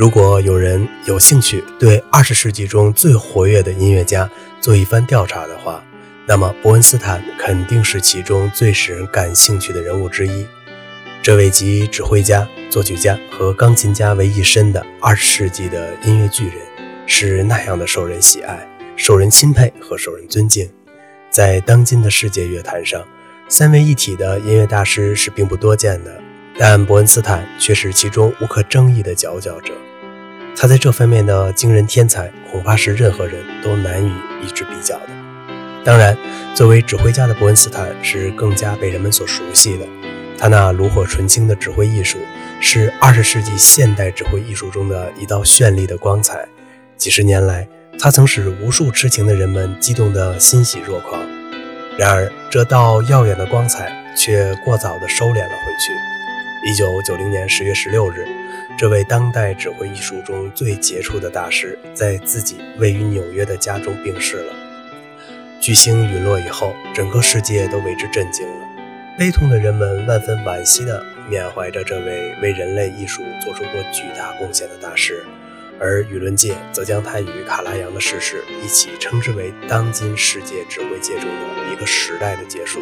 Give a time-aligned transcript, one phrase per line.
[0.00, 4.26] 如果有人有兴趣对二十世纪中最活跃的音乐家
[4.58, 5.84] 做一番调查的话，
[6.26, 10.46] 那么伯恩斯坦肯定是其中最使人感兴趣的人物之一。
[11.20, 16.56] 这位集指挥家、作曲家和钢琴家为一身的二十世纪的音乐巨人，
[17.06, 20.66] 是那样的受人喜爱、受人钦佩和受人尊敬。
[21.28, 23.06] 在当今的世界乐坛上，
[23.50, 26.22] 三位一体的音乐大师是并不多见的，
[26.56, 29.74] 但伯恩斯坦却是其中无可争议的佼佼者。
[30.56, 35.08] 他在这方面的惊人天才，恐怕是任何人都难以一之比较的。
[35.82, 36.16] 当然，
[36.54, 39.86] 作为指挥家的伯恩斯坦是更加被人们所熟悉的。
[40.36, 42.18] 他那炉火纯青的指挥艺术，
[42.60, 46.46] 是二十世纪现代指挥艺术中的一道绚丽的光彩。
[46.96, 47.66] 几十年来，
[47.98, 51.20] 他曾使无数痴情的人们激动得欣喜若狂。
[51.98, 55.92] 然而，这道耀眼的光彩却过早地收敛了回去。
[56.62, 58.28] 一九九零年十月十六日，
[58.76, 64.52] 这位当代指挥艺术中最杰出的大师，在自己位于纽约的家中病逝了。
[65.58, 68.66] 巨星陨落以后，整个世界都为之震惊了。
[69.18, 75.24] 悲痛的人们万分惋惜地缅怀着这位为人类艺术做出过巨大贡献的大师。
[75.78, 82.80] 而舆论界则将他与卡拉扬的逝世一起称之为当今世界指挥界中的一个时代的结束。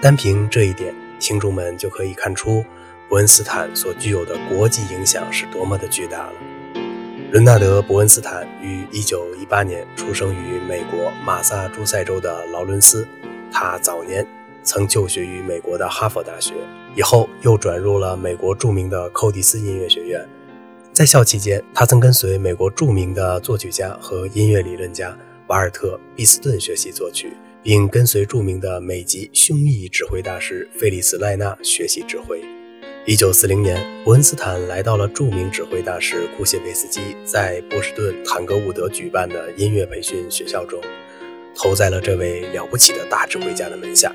[0.00, 2.64] 单凭这一点，听众们就可以看出
[3.08, 6.32] 伯恩斯坦所具有的国际影响是多么的巨大了。
[7.30, 13.06] 伦纳德·伯恩斯坦于1918年出生于美国马萨诸塞州的劳伦斯，
[13.52, 14.26] 他早年
[14.64, 16.54] 曾就学于美国的哈佛大学，
[16.96, 20.26] 以后又转入了美国著名的寇蒂斯音乐学院。
[20.92, 32.42] 在校期间，他曾跟随美国著名的作曲家和音乐理论家瓦尔特·毕斯顿学习作曲，并跟随著名的美籍匈裔指挥大师费利斯·赖纳学习指挥。
[33.06, 40.80] 1940年，伯恩斯坦来到了著名指挥大师库谢维斯基在波士顿坦格伍德举办的音乐培训学校中，
[41.54, 44.12] 投在了这位了不起的大指挥家的门下。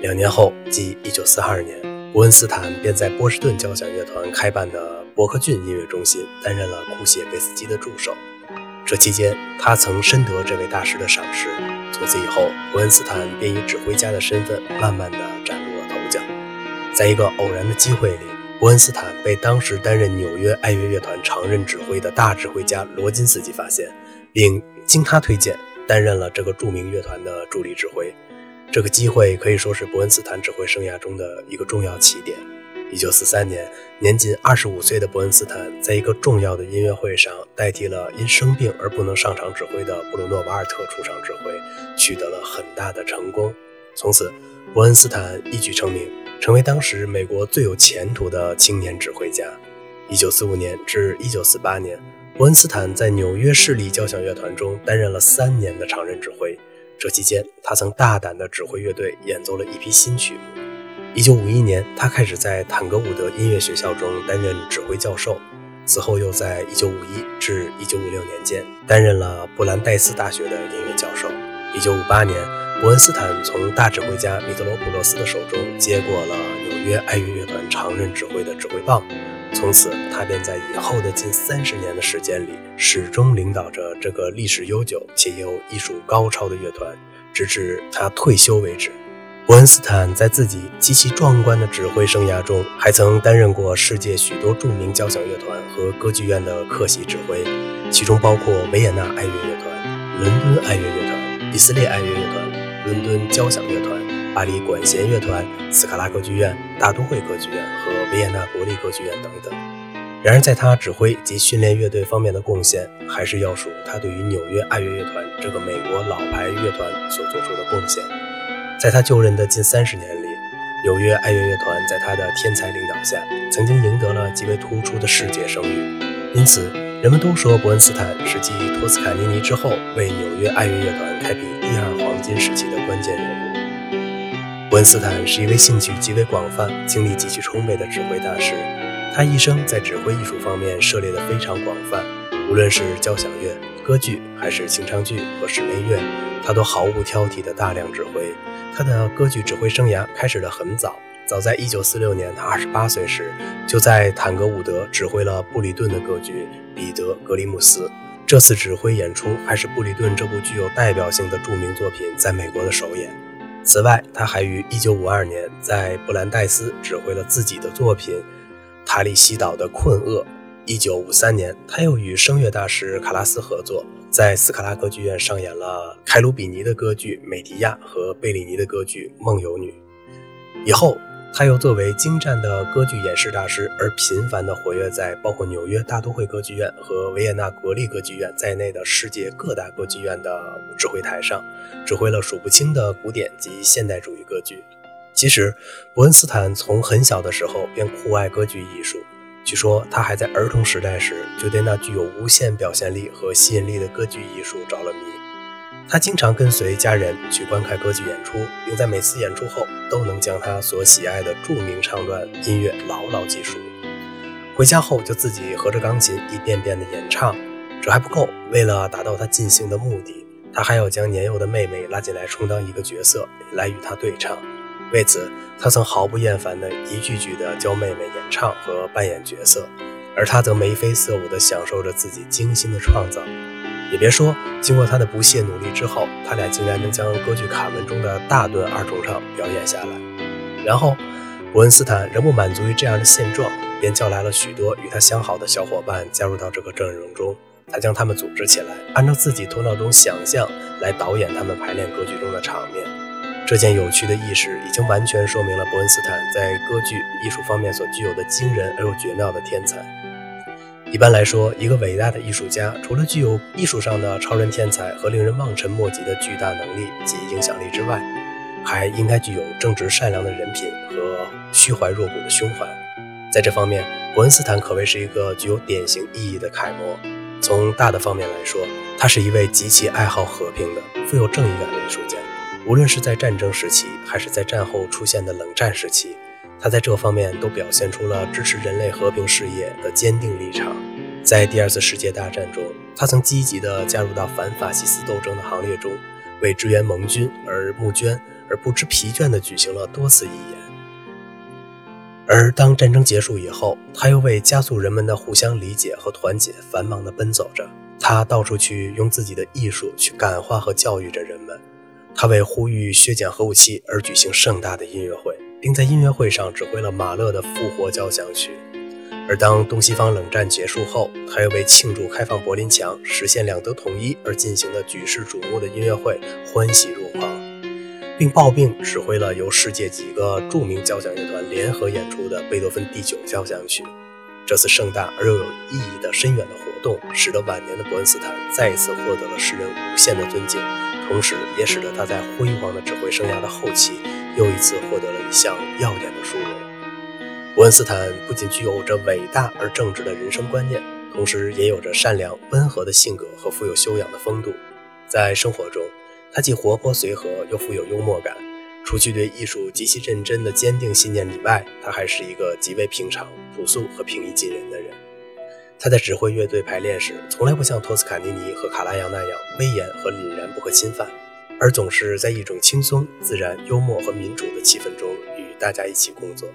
[0.00, 5.02] 两年后，即1942年，伯恩斯坦便在波士顿交响乐团开办的。
[5.14, 8.14] 伯克郡音乐中心担任了库谢贝斯基的助手，
[8.86, 11.48] 这期间他曾深得这位大师的赏识。
[11.92, 15.18] 从此以后，伯恩斯坦便以指挥家的身份慢慢的。
[17.02, 18.18] 在一个偶然的机会里，
[18.60, 23.92] 伯恩斯坦被当时担任纽约爱乐乐团常任指挥的大指挥家罗金斯基发现，
[24.32, 25.58] 并经他推荐
[25.88, 28.14] 担任了这个著名乐团的助理指挥。
[28.70, 32.38] 这个机会可以说是伯恩斯坦指挥生涯中的一个重要起点。
[32.92, 41.50] 一九四三年，年仅二十五岁的伯恩斯坦在一个重要的音乐会上，代替了因生病而不能上场指挥的布鲁诺·瓦尔特出场指挥，
[41.98, 43.52] 取得了很大的成功。
[43.96, 44.32] 从此，
[44.72, 46.08] 伯恩斯坦一举成名，
[46.42, 49.44] 成为当时美国最有前途的青年指挥家。
[50.08, 51.96] 一九四五年至一九四八年，
[52.36, 56.58] 伯恩斯坦在纽约市立交响乐团中担任了三年的常任指挥。
[56.98, 60.40] 这期间，他曾大胆地指挥乐队演奏了一批新曲目。
[61.14, 65.38] 一九五一年，他开始在坦格伍德音乐学校中担任指挥教授，
[65.86, 71.28] 此后又在一九五一至一九五六年间担任了布兰代斯大学的音乐教授。
[71.72, 72.36] 一九五八年，
[72.82, 76.34] 伯恩斯坦从大指挥家米特罗普洛斯的手中接过了
[76.68, 79.00] 纽约爱乐乐团常任指挥的指挥棒，
[79.54, 86.92] 从此他便在以后的近三十年的时间里，始终领导着这个历史悠久且又艺术高超的乐团，
[87.32, 88.90] 直至他退休为止。
[89.46, 97.44] 伯恩斯坦在自己极其壮观的指挥生涯中，还曾担任过世界许多著名交响乐团和歌剧院的客席指挥，
[97.92, 102.51] 其中包括维也纳爱乐乐团、伦敦爱乐乐团、以色列爱乐乐团、
[102.84, 104.00] 伦敦交响乐团、
[104.34, 109.52] 巴黎管弦乐团、斯卡拉歌剧院、大都会歌剧院和维也纳国立歌剧院等等。
[110.22, 118.02] 然而，在他指挥及训练乐队方面的贡献，还是要数他对于纽约爱乐乐团这个美国老牌乐团所做出的贡献。
[118.80, 120.26] 在他就任的近三十年里，
[120.84, 125.98] 纽约爱乐乐团在他的天才领导下，曾经赢得了极为突出的世界声誉。
[126.34, 126.70] 因此，
[127.02, 134.70] 人们都说伯恩斯坦是继托斯卡尼尼之后，为纽约爱乐乐团开辟第二金时期的关键人物。
[134.70, 138.54] 伯恩斯坦是一位兴趣极为广泛、精力极其充沛的指挥大师。
[139.14, 142.02] 他一生在指挥艺术方面涉猎的非常广泛，
[142.48, 143.54] 无论是交响乐、
[143.84, 145.98] 歌剧，还是清唱剧和室内乐，
[146.42, 148.32] 他都毫无挑剔的大量指挥。
[148.74, 153.30] 他的歌剧指挥生涯开始得很早，早在1946年，他28岁时，
[153.66, 156.32] 就在坦格伍德指挥了布里顿的歌剧
[156.74, 157.86] 《彼得·格里姆斯》。
[158.32, 163.14] 这次指挥演出还是布里顿这部具有代表性的著名作品在美国的首演。
[163.62, 168.14] 此外，他还于1952年在布兰代斯指挥了自己的作品
[168.86, 170.24] 《塔里西岛的困厄》。
[170.64, 179.70] 一九五三年，他又与声乐大师卡拉斯合作，在斯卡拉歌剧院上演了凯鲁比尼的歌剧《美狄亚》和贝里尼的歌剧《梦游女》。
[180.64, 180.96] 以后，
[181.34, 191.42] 他又作为精湛的歌剧演示大师而频繁地活跃在包括纽约大都会歌剧院和维也纳国立歌剧院在内的世界各大歌剧院的指挥台上，
[191.86, 194.62] 指挥了数不清的古典及现代主义歌剧。
[195.14, 195.54] 其实，
[195.94, 198.98] 伯恩斯坦从很小的时候便酷爱歌剧艺术。
[199.42, 205.21] 据说他还在儿童时代时就对那具有无限表现力和吸引力的歌剧艺术着了迷。
[205.92, 213.58] 他经常跟随家人去观看歌剧演出，并在每次演出后都能将他所喜爱的著名唱段音乐牢牢记熟。
[214.56, 217.36] 回家后就自己合着钢琴一遍遍地演唱。
[217.82, 224.38] 这还不够，为了达到他尽兴的目的，他还要将年幼的妹妹拉进来充当一个角色，来与他对唱。
[224.94, 229.68] 为此，他曾毫不厌烦地一句句地教妹妹演唱和扮演角色，
[230.16, 233.20] 而他则眉飞色舞地享受着自己精心的创造。
[233.92, 240.64] 也别说，经过他的不懈努力之后，他俩竟然能将歌剧《卡门》中的大段二重唱表演下来。
[240.64, 240.96] 然后，
[241.52, 243.50] 伯恩斯坦仍不满足于这样的现状，
[243.82, 247.36] 便叫来了许多与他相好的小伙伴加入到这个阵容中。
[247.70, 250.48] 他将他们组织起来，按照自己头脑中想象
[250.80, 252.82] 来导演他们排练歌剧中的场面。
[253.46, 259.84] 这件有趣的轶事已经完全说明了伯恩斯坦在歌剧艺术方面所具有的惊人而又绝妙的天才。
[260.92, 267.98] 一般来说，一个伟大的艺术家，除了具有艺术上的超人天才和令人望尘莫及的巨大能力及影响力之外，
[268.62, 272.66] 还应该具有正直善良的人品和虚怀若谷的胸怀。
[273.32, 273.82] 在这方面，
[274.14, 276.98] 伯恩斯坦可谓是一个具有典型意义的楷模。
[277.40, 278.60] 从大的方面来说，
[278.98, 282.18] 他是一位极其爱好和平的、富有正义感的艺术家。
[282.66, 286.14] 无论是在战争时期，还是在战后出现的冷战时期，
[286.62, 290.76] 他在这方面都表现出了支持人类和平事业的坚定立场。
[291.24, 292.62] 在第二次世界大战中，
[292.94, 295.90] 他曾积极地加入到反法西斯斗争的行列中，
[296.40, 300.62] 为支援盟军而募捐，而不知疲倦地举行了多次义演。
[302.28, 307.68] 而当战争结束以后，他又为加速人们的互相理解和团结，繁忙地奔走着。
[307.98, 311.60] 他到处去用自己的艺术去感化和教育着人们。
[312.14, 318.50] 他为呼吁削减核武器而举行盛大的音乐会，并在音乐会上指挥了马勒的复活交响曲。
[319.28, 327.40] 而当东西方冷战结束后，他又为庆祝开放柏林墙、实现两德统一而进行的举世瞩目的音乐会欢喜若狂，
[328.18, 333.84] 并抱病指挥了由世界几个著名交响乐团联合演出的贝多芬第九交响曲。
[334.44, 340.60] 这次盛大而又有意义的深远的活动，使得晚年的伯恩斯坦再一次获得了世人无限的尊敬。
[341.08, 343.92] 同时，也使得他在辉煌的指挥生涯的后期，
[344.36, 346.48] 又一次获得了一项耀眼的殊荣。
[347.54, 354.52] 伯恩斯坦不仅具有着伟大而正直的人生观念，同时也有着善良温和的性格和富有修养的风度。
[355.06, 355.82] 在生活中，
[356.32, 358.34] 他既活泼随和，又富有幽默感。
[358.84, 364.90] 除去对艺术极其认真的坚定信念以外，他还是一个极为平常、朴素和平易近人的人。
[365.78, 371.06] 他在指挥乐队排练时，从来不像托斯卡尼尼和卡拉扬那样威严和凛然不可侵犯，
[371.60, 376.48] 而总是在一种轻松、自然、幽默和民主的气氛中与大家一起工作。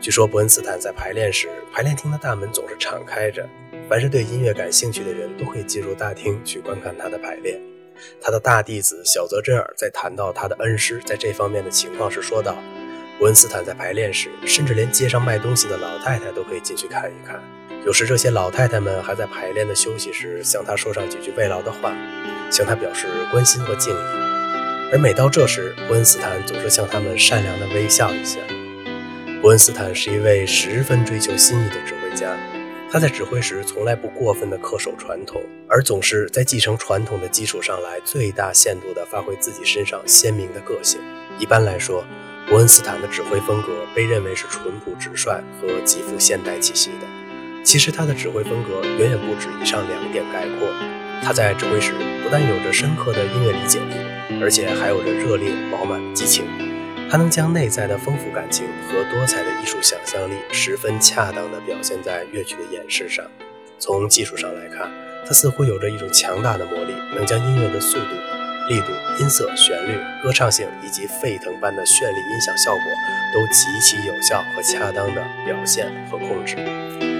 [0.00, 3.48] 据说伯恩斯坦在排练时，排练厅的大门总是敞开着，
[3.88, 7.60] 凡是对音乐感兴趣的人都可以进入大厅去观看他的排练。
[8.20, 12.54] 他的大弟子小泽征尔在谈到他的恩师在这方面的情况时说道
[13.18, 17.42] ：“伯恩斯坦在排练时，甚至连街上卖东西的老太太都可以进去看一看。”
[17.86, 21.96] 有时这些老太太们还在排练的休息时向他说上几句慰劳的话，
[22.50, 24.35] 向他表示关心和敬意。
[24.96, 28.38] 而每到这时，伯恩斯坦总是向他们善良地微笑一下。
[29.42, 32.34] 伯恩斯坦是一位十分追求新意的指挥家，
[32.90, 40.98] 他在指挥时从来不过分地恪守传统，而总是在继承传统的基础上来最大限度地发挥自己身上鲜明的个性。
[41.38, 42.02] 一般来说，
[42.48, 47.62] 伯恩斯坦的指挥风格被认为是淳朴直率和极富现代气息的。
[47.62, 50.66] 其实他的指挥风格远远不止以上两点概括。
[51.22, 51.92] 他在指挥时
[52.22, 56.44] 不但有着深刻的音乐理解力，而且还有着热烈饱满的激情。
[57.08, 63.24] 他能将内在的丰富感情和多彩的艺术想象力十分恰当地表现在乐曲的演示上。
[63.78, 64.90] 从技术上来看，
[65.24, 68.14] 他似乎有着一种强大的魔力，能将音乐的速度、
[68.68, 68.86] 力度、
[69.20, 72.82] 音色、旋律、歌唱性以及沸腾般的绚丽音响效果
[73.32, 76.56] 都极其有效和恰当的表现和控制。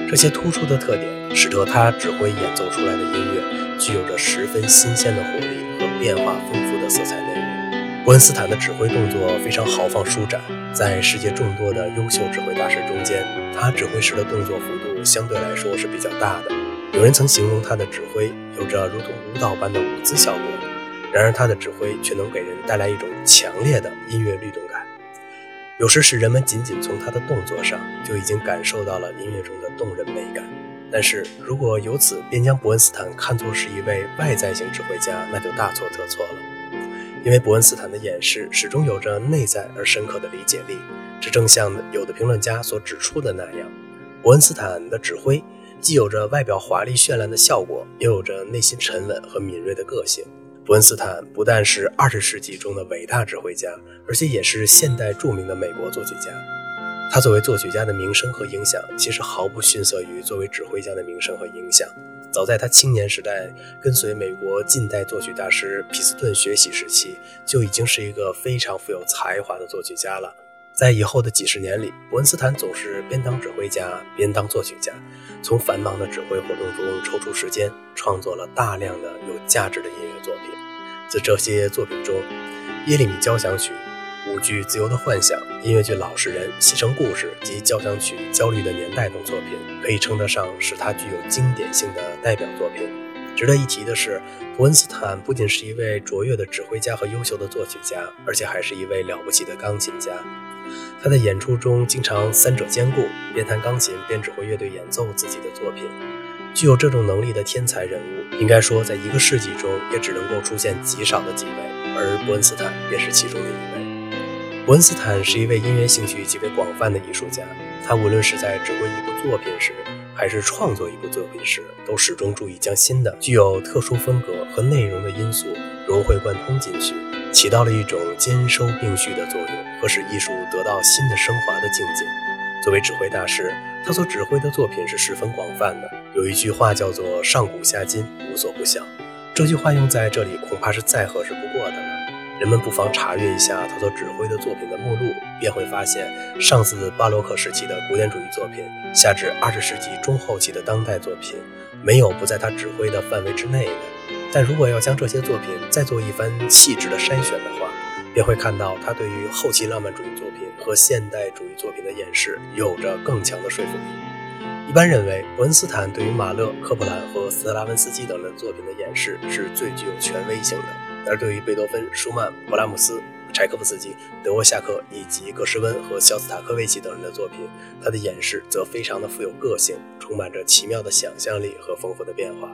[0.09, 8.05] 这些突出的特点，使得他指挥演奏出来的音乐具有着十分新鲜的活力和变化丰富的色彩内容。
[8.05, 10.41] 伯恩斯坦的指挥动作非常豪放舒展，
[10.73, 16.55] 在世界众多的优秀指挥大师中间，他指挥时的动作幅度相对来说是比较大的。
[16.93, 20.43] 有人曾形容他的指挥有着如同舞蹈般的舞姿效果，
[21.13, 24.83] 然而他的指挥却能给人带来一种强烈的音乐律动感。
[25.79, 30.43] 有时使人们仅仅从他的动作上就已经感受到了音乐中的动人美感。
[30.91, 36.33] 但是如果由此便将伯恩斯坦看作是一位外在型指挥家，那就大错特错了。
[37.25, 40.79] 因为伯恩斯坦的演示始终有着内在而深刻的理解力，
[41.21, 43.69] 这正像有的评论家所指出的那样，
[44.23, 45.43] 伯恩斯坦的指挥
[45.81, 50.25] 既有着外表华丽绚烂的效果，又有着内心沉稳和敏锐的个性。
[50.65, 53.69] 伯恩斯坦不但是二十世纪中的伟大指挥家，
[54.07, 56.31] 而且也是现代著名的美国作曲家。
[57.11, 61.89] 他作为作曲家的名声和影响，其实毫不逊色于作为指挥家的名声和影响。
[62.31, 70.37] 早在他青年时代，跟随美国近代作曲大师皮斯顿学习时期，就已经是一个非常富有才华的作曲家了。
[70.75, 74.93] 在以后的几十年里，伯恩斯坦总是边当指挥家边当作曲家，
[75.43, 80.51] 从繁忙的指挥活动中抽出时间，创作了大量的有价值的音乐作品。
[81.09, 82.17] 自这些作品中，
[82.91, 83.73] 《耶利米交响曲》、
[84.29, 92.89] 舞剧《自由的幻想》、音乐剧《老实人》、西城故事及交响曲《焦虑的年代》等作品，可以称得上是他具有经典性的代表作品。
[93.37, 94.21] 值得一提的是，
[94.57, 100.11] 伯恩斯坦不仅是一位卓越的指挥家和优秀的作曲家，而且还是一位了不起的钢琴家。
[101.01, 103.03] 他在演出中经常三者兼顾，
[103.33, 105.85] 边弹钢琴边指挥乐队演奏自己的作品。
[106.53, 111.53] 具有这种能力的天才人物，应该说在一个世纪中也只能够出现极少的几位，
[111.95, 113.76] 而伯恩斯坦便是其中的一位。
[114.67, 117.45] 伯恩斯坦是一位音乐兴趣极为广泛的艺术家，
[117.87, 119.73] 他无论是在指挥一部作品时，
[120.13, 125.47] 还是创作一部作品时，都始终注意将新的、具有特殊风格和内容的因素
[125.87, 126.95] 融会贯通进去，
[127.31, 132.05] 起到了一种兼收并蓄的作用，和使艺术得到新的升华的境界。
[132.65, 133.55] 作为指挥大师，
[133.85, 135.89] 他所指挥的作品是十分广泛的。
[136.17, 138.81] 有一句话叫做“上古下今，无所不晓”，
[139.33, 141.97] 这句话用在这里恐怕是再合适不过的了。
[142.39, 146.07] 人们不妨查阅一下他所指挥的作品的目录，便会发现，
[146.39, 148.63] 上自巴洛克时期的古典主义作品，
[148.95, 151.37] 下至二十世纪中后期的当代作品，
[151.83, 153.73] 没有不在他指挥的范围之内的。
[154.33, 157.71] 但如果要将这些作品再做一番细致的筛选的话，
[158.13, 164.69] 便会看到他对于后期浪漫主义作品和现代主义作品的演示有着更强的说服力。
[164.69, 170.65] 一般认为，伯恩斯坦对于马勒、科普兰和斯特拉文斯基等人作品的演示是最具有权威性的。
[171.07, 173.01] 而对于贝多芬、舒曼、勃拉姆斯、
[173.33, 173.95] 柴可夫斯基、
[174.25, 177.49] 德沃夏克以及格什温和肖斯塔科维奇等人的作品，
[177.83, 182.51] 他的演示则非常的富有个性，充满着奇妙的想象力和丰富的变化。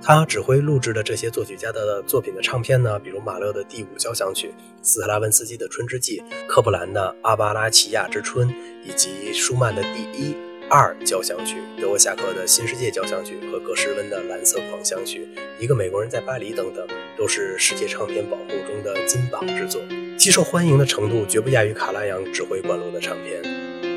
[0.00, 8.48] 他指挥录制的这些作曲家的作品的唱片呢，比如马勒的第五交响曲、斯特拉文斯基的春之祭、科布兰的阿巴拉契亚之春，
[8.84, 10.36] 以及舒曼的第一。
[10.70, 15.26] 二交响曲、德沃夏克的新世界交响曲和格什温的蓝色狂想曲、
[15.58, 19.80] 一个美国人在巴黎等等，都是世界唱片宝库中的金榜之作，
[20.18, 23.40] 其受欢迎的程度绝不亚于卡拉扬指挥管路的唱片。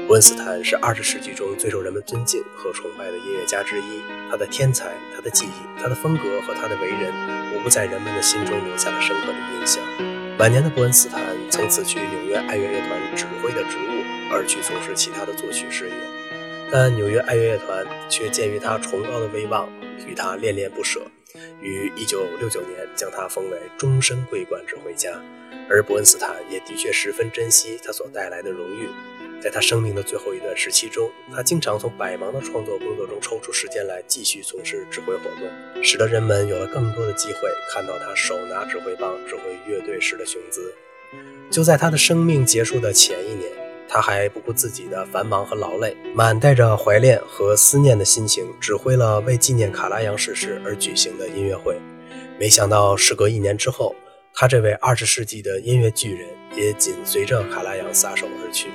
[0.08, 7.12] 伯恩斯坦是二十世纪中最受人们尊敬和崇拜的音乐家之一，他的天才、他的技艺、他的风格和他的为人，
[7.54, 9.84] 无不在人们的心中留下了深刻的印象。
[10.40, 16.21] 晚年的伯恩斯坦曾辞去纽约爱乐乐团指挥的职务，而去从事其他的作曲事业。
[16.72, 19.70] 但纽约爱乐乐团却鉴于他崇高的威望，
[20.08, 21.02] 与他恋恋不舍，
[21.62, 25.22] 于1969年将他封为终身桂冠指挥家。
[25.70, 28.88] 而伯恩斯坦也的确十分珍惜他所带来的荣誉。
[29.42, 40.74] 在他生命的最后一段时期中，他经常从百忙的创作工作中抽出时间来继续从事指挥活动，使得人们有了更多的机会看到他手拿指挥棒指挥乐队时的雄姿。
[41.50, 43.61] 就在他的生命结束的前一年。
[43.94, 51.78] 他还不顾自己的繁忙和劳累，满带着怀恋和思念的心情，指挥了为纪念卡拉扬逝世而举行的音乐会。
[52.40, 53.94] 没想到，时隔一年之后，
[54.34, 58.70] 他这位二十世纪的音乐巨人也紧随着卡拉扬撒手而去。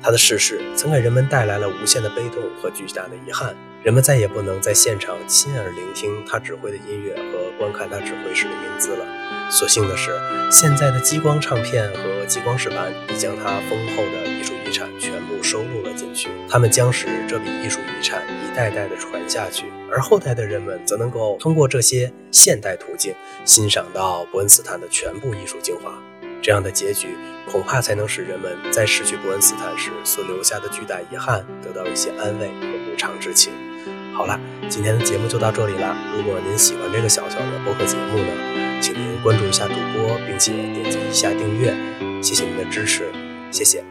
[0.00, 9.04] 他的逝世曾给人们带来了无限的悲痛和巨大的遗憾，人们再也不能在现场亲耳聆听他指挥的音乐和观看他指挥时的英姿了。
[9.50, 10.12] 所幸的是，
[10.52, 14.52] 现在的激光唱片和激光石板已将他丰厚的艺术。
[14.64, 25.92] 遗产全部收录了进去，他们将使这笔艺术遗产一代代的传下去，而后代的人们则能够通过这些现代途径欣赏到伯恩斯坦的全部艺术精华。
[26.40, 27.08] 这样的结局
[27.50, 33.52] 恐怕才能使人们在失去伯恩斯坦时所留下的巨大遗憾得到一些安慰和补偿之情。
[34.14, 34.38] 好了，
[34.68, 35.96] 今天的节目就到这里了。
[36.16, 41.74] 如果您喜欢这个小小的播客节目呢，请您关注一下主播，并且点击一下订阅。
[42.22, 43.10] 谢谢您的支持，
[43.50, 43.82] 谢谢。